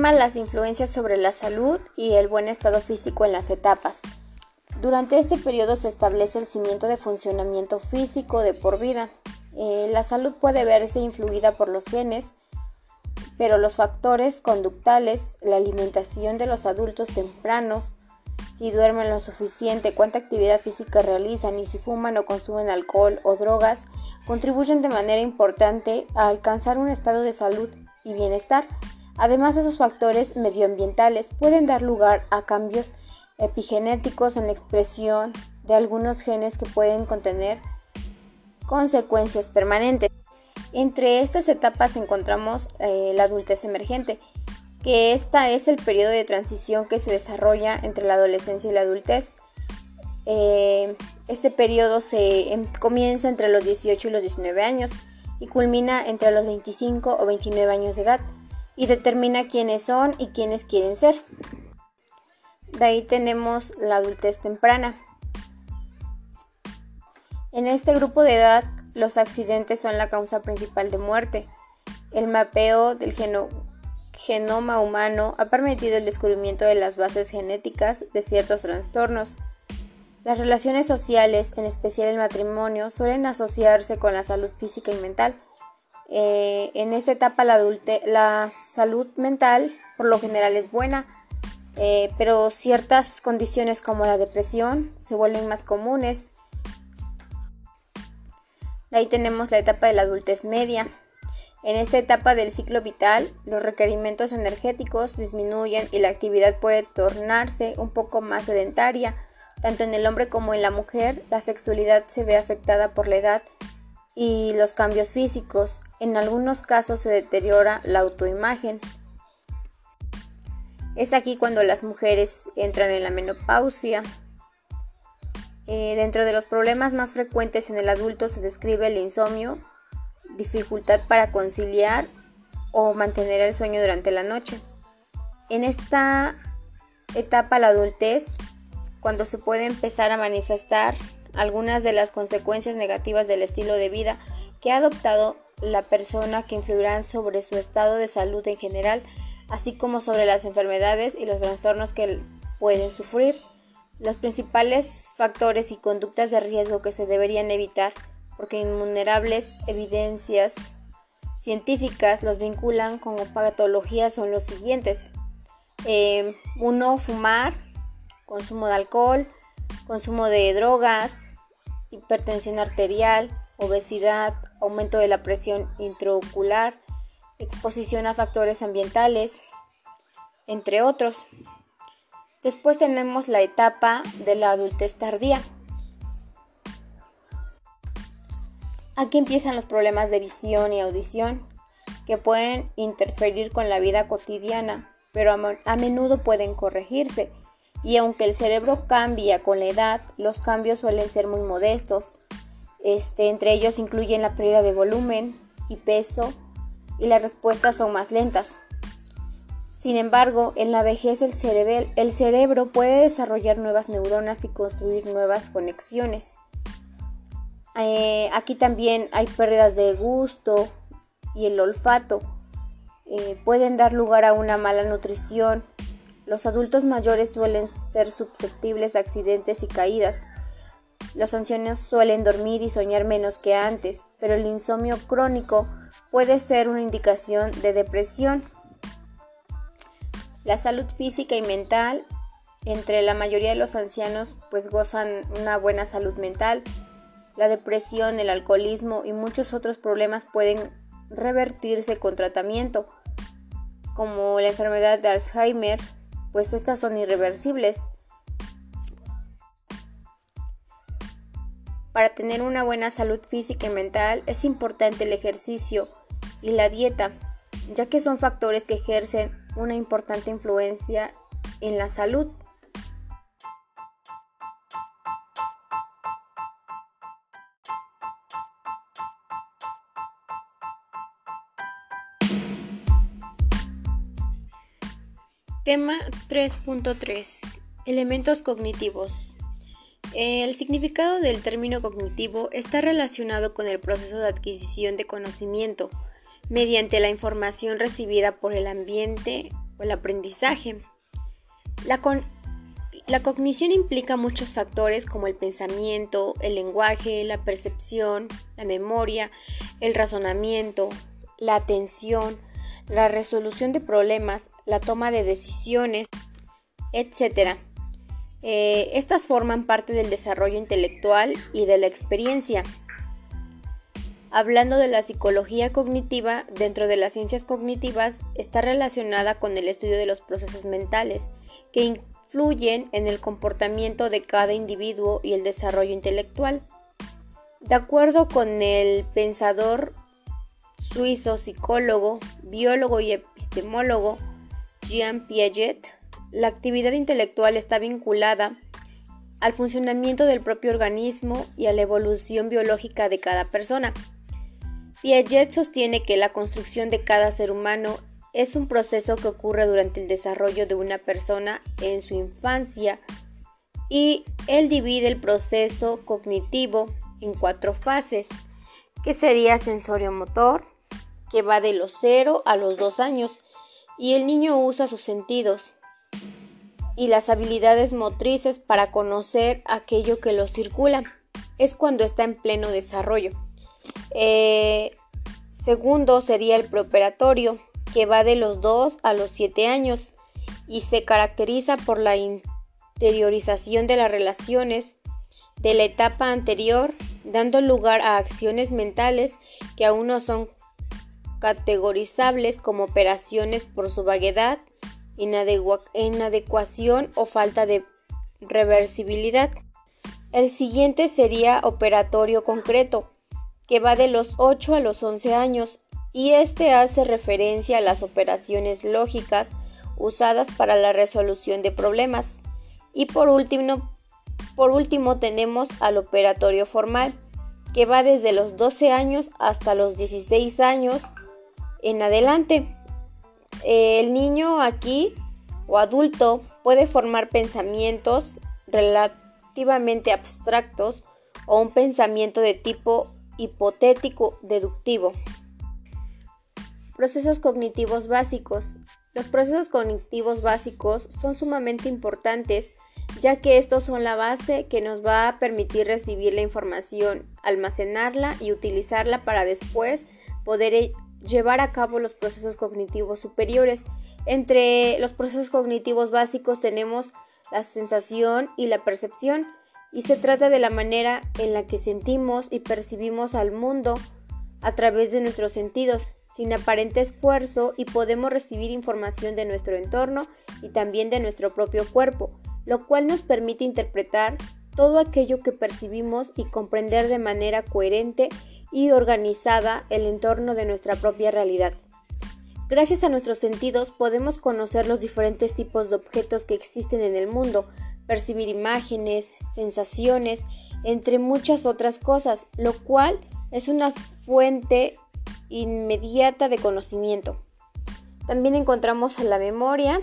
[0.00, 4.00] Las influencias sobre la salud y el buen estado físico en las etapas.
[4.80, 9.10] Durante este periodo se establece el cimiento de funcionamiento físico de por vida.
[9.56, 12.32] Eh, la salud puede verse influida por los genes,
[13.38, 18.00] pero los factores conductales, la alimentación de los adultos tempranos,
[18.56, 23.36] si duermen lo suficiente, cuánta actividad física realizan y si fuman o consumen alcohol o
[23.36, 23.82] drogas,
[24.26, 27.68] contribuyen de manera importante a alcanzar un estado de salud
[28.02, 28.66] y bienestar.
[29.20, 32.86] Además, esos factores medioambientales pueden dar lugar a cambios
[33.36, 37.58] epigenéticos en la expresión de algunos genes que pueden contener
[38.64, 40.08] consecuencias permanentes.
[40.72, 44.18] Entre estas etapas encontramos eh, la adultez emergente,
[44.82, 48.80] que esta es el periodo de transición que se desarrolla entre la adolescencia y la
[48.80, 49.36] adultez.
[50.24, 50.96] Eh,
[51.28, 54.90] este periodo se em, comienza entre los 18 y los 19 años
[55.40, 58.20] y culmina entre los 25 o 29 años de edad
[58.80, 61.14] y determina quiénes son y quiénes quieren ser.
[62.78, 64.98] De ahí tenemos la adultez temprana.
[67.52, 68.64] En este grupo de edad
[68.94, 71.46] los accidentes son la causa principal de muerte.
[72.10, 73.12] El mapeo del
[74.14, 79.40] genoma humano ha permitido el descubrimiento de las bases genéticas de ciertos trastornos.
[80.24, 85.34] Las relaciones sociales, en especial el matrimonio, suelen asociarse con la salud física y mental.
[86.10, 87.58] Eh, en esta etapa la,
[88.04, 91.06] la salud mental por lo general es buena,
[91.76, 96.34] eh, pero ciertas condiciones como la depresión se vuelven más comunes
[98.92, 100.86] ahí tenemos la etapa de la adultez media.
[101.62, 107.74] En esta etapa del ciclo vital, los requerimientos energéticos disminuyen y la actividad puede tornarse
[107.76, 109.14] un poco más sedentaria.
[109.60, 113.16] Tanto en el hombre como en la mujer, la sexualidad se ve afectada por la
[113.16, 113.42] edad
[114.20, 115.80] y los cambios físicos.
[115.98, 118.78] En algunos casos se deteriora la autoimagen.
[120.94, 124.02] Es aquí cuando las mujeres entran en la menopausia.
[125.66, 129.56] Eh, dentro de los problemas más frecuentes en el adulto se describe el insomnio,
[130.36, 132.06] dificultad para conciliar
[132.72, 134.60] o mantener el sueño durante la noche.
[135.48, 136.36] En esta
[137.14, 138.36] etapa la adultez,
[139.00, 140.94] cuando se puede empezar a manifestar
[141.34, 144.18] algunas de las consecuencias negativas del estilo de vida
[144.60, 149.02] que ha adoptado la persona que influirán sobre su estado de salud en general,
[149.48, 152.20] así como sobre las enfermedades y los trastornos que
[152.58, 153.40] pueden sufrir.
[153.98, 157.92] Los principales factores y conductas de riesgo que se deberían evitar,
[158.36, 160.76] porque innumerables evidencias
[161.38, 165.10] científicas los vinculan con patologías, son los siguientes.
[165.86, 167.54] Eh, uno, fumar,
[168.24, 169.26] consumo de alcohol,
[169.86, 171.30] consumo de drogas,
[171.90, 176.80] hipertensión arterial, obesidad, aumento de la presión intraocular,
[177.38, 179.42] exposición a factores ambientales,
[180.46, 181.26] entre otros.
[182.42, 185.40] Después tenemos la etapa de la adultez tardía.
[188.96, 191.46] Aquí empiezan los problemas de visión y audición
[192.06, 197.32] que pueden interferir con la vida cotidiana, pero a menudo pueden corregirse.
[197.82, 202.18] Y aunque el cerebro cambia con la edad, los cambios suelen ser muy modestos.
[202.82, 206.32] Este, entre ellos incluyen la pérdida de volumen y peso
[206.98, 208.58] y las respuestas son más lentas.
[209.80, 216.36] Sin embargo, en la vejez el, cerebro puede desarrollar nuevas neuronas y construir nuevas conexiones.
[217.76, 220.68] Eh, aquí también hay pérdidas de gusto
[221.34, 222.20] y el olfato.
[223.06, 225.64] Eh, pueden dar lugar a una mala nutrición.
[226.30, 230.28] Los adultos mayores suelen ser susceptibles a accidentes y caídas.
[231.16, 235.66] Los ancianos suelen dormir y soñar menos que antes, pero el insomnio crónico
[236.12, 238.44] puede ser una indicación de depresión.
[240.44, 242.06] La salud física y mental,
[242.64, 246.62] entre la mayoría de los ancianos, pues gozan una buena salud mental.
[247.36, 250.70] La depresión, el alcoholismo y muchos otros problemas pueden
[251.08, 252.86] revertirse con tratamiento,
[253.96, 255.80] como la enfermedad de Alzheimer,
[256.32, 257.90] pues estas son irreversibles.
[261.92, 265.88] Para tener una buena salud física y mental es importante el ejercicio
[266.40, 267.12] y la dieta,
[267.74, 271.12] ya que son factores que ejercen una importante influencia
[271.60, 272.28] en la salud.
[285.70, 289.36] Tema 3.3 Elementos cognitivos.
[290.16, 295.88] El significado del término cognitivo está relacionado con el proceso de adquisición de conocimiento,
[296.48, 300.82] mediante la información recibida por el ambiente o el aprendizaje.
[301.86, 302.00] La,
[303.06, 308.26] la cognición implica muchos factores como el pensamiento, el lenguaje, la percepción,
[308.56, 309.30] la memoria,
[309.78, 310.88] el razonamiento,
[311.38, 312.38] la atención,
[312.88, 316.08] la resolución de problemas, la toma de decisiones,
[316.92, 317.58] etc.
[318.42, 322.62] Eh, estas forman parte del desarrollo intelectual y de la experiencia.
[324.32, 329.96] Hablando de la psicología cognitiva, dentro de las ciencias cognitivas está relacionada con el estudio
[329.96, 331.22] de los procesos mentales,
[331.72, 336.62] que influyen en el comportamiento de cada individuo y el desarrollo intelectual.
[337.58, 339.94] De acuerdo con el pensador
[340.80, 344.18] suizo, psicólogo, biólogo y epistemólogo
[344.88, 345.86] Jean Piaget,
[346.32, 348.58] la actividad intelectual está vinculada
[349.40, 353.92] al funcionamiento del propio organismo y a la evolución biológica de cada persona.
[355.02, 357.98] Piaget sostiene que la construcción de cada ser humano
[358.32, 363.00] es un proceso que ocurre durante el desarrollo de una persona en su infancia
[363.88, 366.86] y él divide el proceso cognitivo
[367.20, 368.28] en cuatro fases,
[369.04, 370.64] que sería sensorio-motor,
[371.30, 373.38] que va de los 0 a los 2 años,
[373.98, 375.72] y el niño usa sus sentidos
[376.96, 381.02] y las habilidades motrices para conocer aquello que lo circula.
[381.58, 383.30] Es cuando está en pleno desarrollo.
[384.10, 384.96] Eh,
[385.50, 387.58] segundo sería el preoperatorio,
[387.92, 390.00] que va de los 2 a los 7 años
[390.68, 394.96] y se caracteriza por la interiorización de las relaciones
[395.60, 399.38] de la etapa anterior, dando lugar a acciones mentales
[399.76, 400.48] que aún no son
[401.40, 404.58] categorizables como operaciones por su vaguedad,
[405.16, 407.84] inadecuación o falta de
[408.40, 409.50] reversibilidad.
[410.32, 413.10] El siguiente sería operatorio concreto,
[413.66, 415.80] que va de los 8 a los 11 años
[416.12, 419.50] y este hace referencia a las operaciones lógicas
[419.96, 422.40] usadas para la resolución de problemas.
[422.92, 423.90] Y por último,
[424.56, 427.12] por último tenemos al operatorio formal,
[427.72, 431.02] que va desde los 12 años hasta los 16 años
[431.82, 432.74] en adelante.
[433.64, 435.14] El niño aquí
[435.66, 441.04] o adulto puede formar pensamientos relativamente abstractos
[441.46, 443.08] o un pensamiento de tipo
[443.38, 445.12] hipotético deductivo.
[446.96, 448.76] Procesos cognitivos básicos.
[449.14, 452.74] Los procesos cognitivos básicos son sumamente importantes
[453.20, 458.36] ya que estos son la base que nos va a permitir recibir la información, almacenarla
[458.40, 460.04] y utilizarla para después
[460.44, 460.92] poder
[461.26, 463.84] llevar a cabo los procesos cognitivos superiores.
[464.26, 467.12] Entre los procesos cognitivos básicos tenemos
[467.52, 469.46] la sensación y la percepción
[469.92, 473.94] y se trata de la manera en la que sentimos y percibimos al mundo
[474.62, 480.28] a través de nuestros sentidos, sin aparente esfuerzo y podemos recibir información de nuestro entorno
[480.62, 482.30] y también de nuestro propio cuerpo,
[482.66, 484.36] lo cual nos permite interpretar
[484.76, 488.28] todo aquello que percibimos y comprender de manera coherente
[488.72, 491.74] y organizada el entorno de nuestra propia realidad.
[492.68, 497.26] Gracias a nuestros sentidos podemos conocer los diferentes tipos de objetos que existen en el
[497.26, 497.66] mundo,
[498.06, 500.44] percibir imágenes, sensaciones,
[500.84, 503.18] entre muchas otras cosas, lo cual
[503.50, 503.92] es una
[504.24, 504.96] fuente
[505.48, 507.42] inmediata de conocimiento.
[508.26, 510.00] También encontramos la memoria.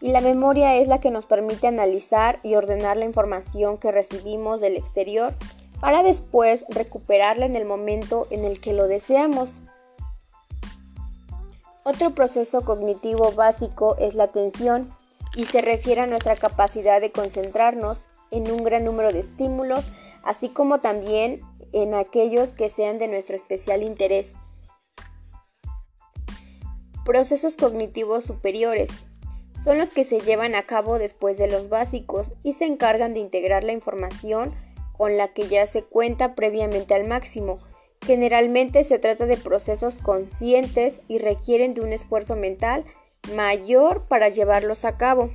[0.00, 4.60] Y la memoria es la que nos permite analizar y ordenar la información que recibimos
[4.60, 5.34] del exterior
[5.80, 9.62] para después recuperarla en el momento en el que lo deseamos.
[11.84, 14.94] Otro proceso cognitivo básico es la atención
[15.36, 19.84] y se refiere a nuestra capacidad de concentrarnos en un gran número de estímulos,
[20.22, 21.40] así como también
[21.72, 24.34] en aquellos que sean de nuestro especial interés.
[27.04, 28.90] Procesos cognitivos superiores
[29.64, 33.20] son los que se llevan a cabo después de los básicos y se encargan de
[33.20, 34.54] integrar la información
[34.96, 37.58] con la que ya se cuenta previamente al máximo.
[38.04, 42.84] Generalmente se trata de procesos conscientes y requieren de un esfuerzo mental
[43.34, 45.30] mayor para llevarlos a cabo.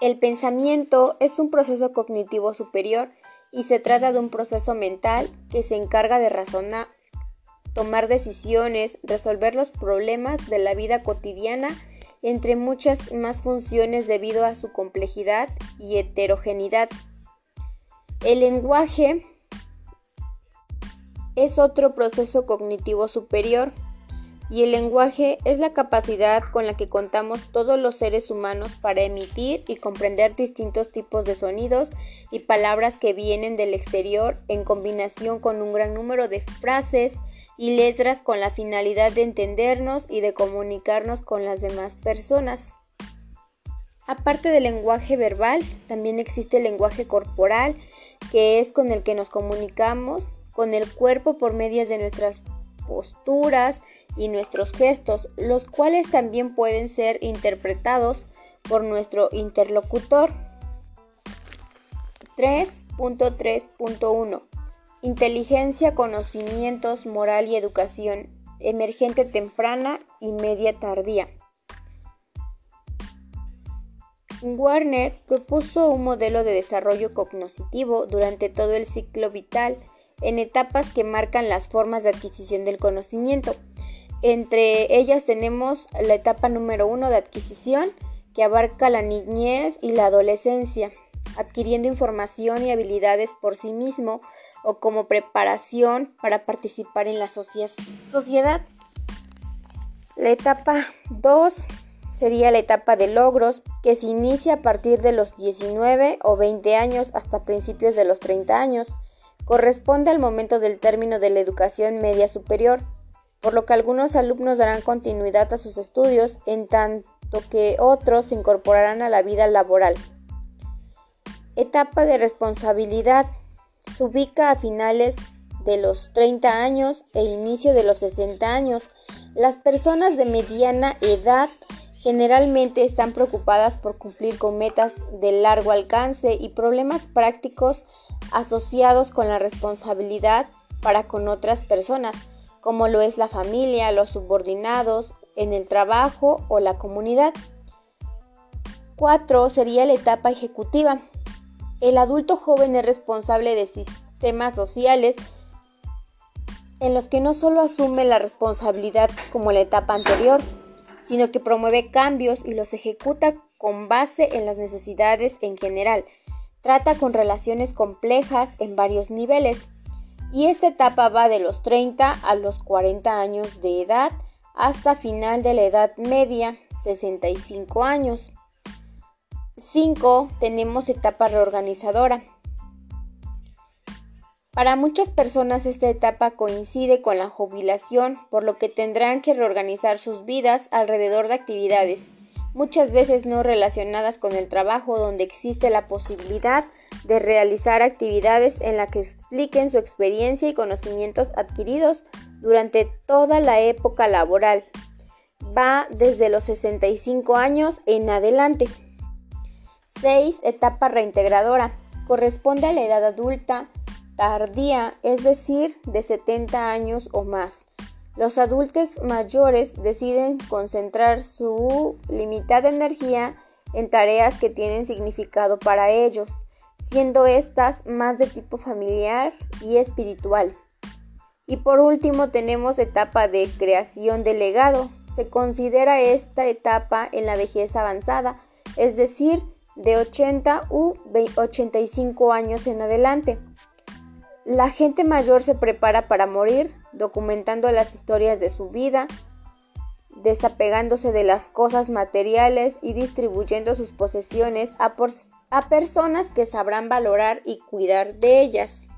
[0.00, 3.10] El pensamiento es un proceso cognitivo superior
[3.52, 6.88] y se trata de un proceso mental que se encarga de razonar,
[7.74, 11.68] tomar decisiones, resolver los problemas de la vida cotidiana,
[12.22, 15.48] entre muchas más funciones debido a su complejidad
[15.78, 16.88] y heterogeneidad.
[18.24, 19.24] El lenguaje
[21.36, 23.72] es otro proceso cognitivo superior
[24.50, 29.02] y el lenguaje es la capacidad con la que contamos todos los seres humanos para
[29.02, 31.90] emitir y comprender distintos tipos de sonidos
[32.32, 37.14] y palabras que vienen del exterior en combinación con un gran número de frases
[37.60, 42.74] y letras con la finalidad de entendernos y de comunicarnos con las demás personas.
[44.06, 47.74] Aparte del lenguaje verbal, también existe el lenguaje corporal,
[48.32, 52.42] que es con el que nos comunicamos con el cuerpo por medio de nuestras
[52.88, 53.82] posturas
[54.16, 58.24] y nuestros gestos, los cuales también pueden ser interpretados
[58.62, 60.32] por nuestro interlocutor.
[62.38, 64.49] 3.3.1
[65.02, 68.28] Inteligencia, conocimientos, moral y educación,
[68.58, 71.28] emergente temprana y media tardía.
[74.42, 79.78] Warner propuso un modelo de desarrollo cognitivo durante todo el ciclo vital
[80.20, 83.56] en etapas que marcan las formas de adquisición del conocimiento.
[84.20, 87.92] Entre ellas tenemos la etapa número uno de adquisición,
[88.34, 90.92] que abarca la niñez y la adolescencia,
[91.36, 94.20] adquiriendo información y habilidades por sí mismo
[94.64, 98.60] o como preparación para participar en la sociedad.
[100.16, 101.66] La etapa 2
[102.12, 106.76] sería la etapa de logros que se inicia a partir de los 19 o 20
[106.76, 108.88] años hasta principios de los 30 años.
[109.46, 112.80] Corresponde al momento del término de la educación media superior,
[113.40, 117.08] por lo que algunos alumnos darán continuidad a sus estudios en tanto
[117.48, 119.94] que otros se incorporarán a la vida laboral.
[121.56, 123.26] Etapa de responsabilidad.
[123.96, 125.16] Se ubica a finales
[125.64, 128.90] de los 30 años e inicio de los 60 años.
[129.34, 131.50] Las personas de mediana edad
[131.98, 137.84] generalmente están preocupadas por cumplir con metas de largo alcance y problemas prácticos
[138.32, 140.46] asociados con la responsabilidad
[140.80, 142.16] para con otras personas,
[142.62, 147.32] como lo es la familia, los subordinados, en el trabajo o la comunidad.
[148.96, 151.00] 4 sería la etapa ejecutiva.
[151.80, 155.16] El adulto joven es responsable de sistemas sociales
[156.80, 160.40] en los que no solo asume la responsabilidad como la etapa anterior,
[161.02, 166.04] sino que promueve cambios y los ejecuta con base en las necesidades en general.
[166.62, 169.66] Trata con relaciones complejas en varios niveles
[170.32, 174.12] y esta etapa va de los 30 a los 40 años de edad
[174.54, 178.30] hasta final de la edad media, 65 años.
[179.60, 180.30] 5.
[180.40, 182.24] Tenemos etapa reorganizadora.
[184.52, 189.98] Para muchas personas esta etapa coincide con la jubilación, por lo que tendrán que reorganizar
[189.98, 192.10] sus vidas alrededor de actividades,
[192.52, 196.64] muchas veces no relacionadas con el trabajo, donde existe la posibilidad
[197.04, 202.04] de realizar actividades en las que expliquen su experiencia y conocimientos adquiridos
[202.40, 204.64] durante toda la época laboral.
[205.56, 208.66] Va desde los 65 años en adelante.
[210.00, 210.40] 6.
[210.42, 211.72] Etapa reintegradora.
[212.06, 213.68] Corresponde a la edad adulta
[214.16, 217.66] tardía, es decir, de 70 años o más.
[218.16, 223.36] Los adultos mayores deciden concentrar su limitada energía
[223.72, 226.28] en tareas que tienen significado para ellos,
[226.90, 230.54] siendo estas más de tipo familiar y espiritual.
[231.46, 234.90] Y por último tenemos etapa de creación de legado.
[235.14, 238.42] Se considera esta etapa en la vejez avanzada,
[238.76, 239.42] es decir,
[239.82, 240.94] de 80 u
[241.36, 243.38] 85 años en adelante.
[244.44, 249.06] La gente mayor se prepara para morir, documentando las historias de su vida,
[250.16, 254.96] desapegándose de las cosas materiales y distribuyendo sus posesiones a,
[255.68, 258.88] personas que sabrán valorar y cuidar de ellas.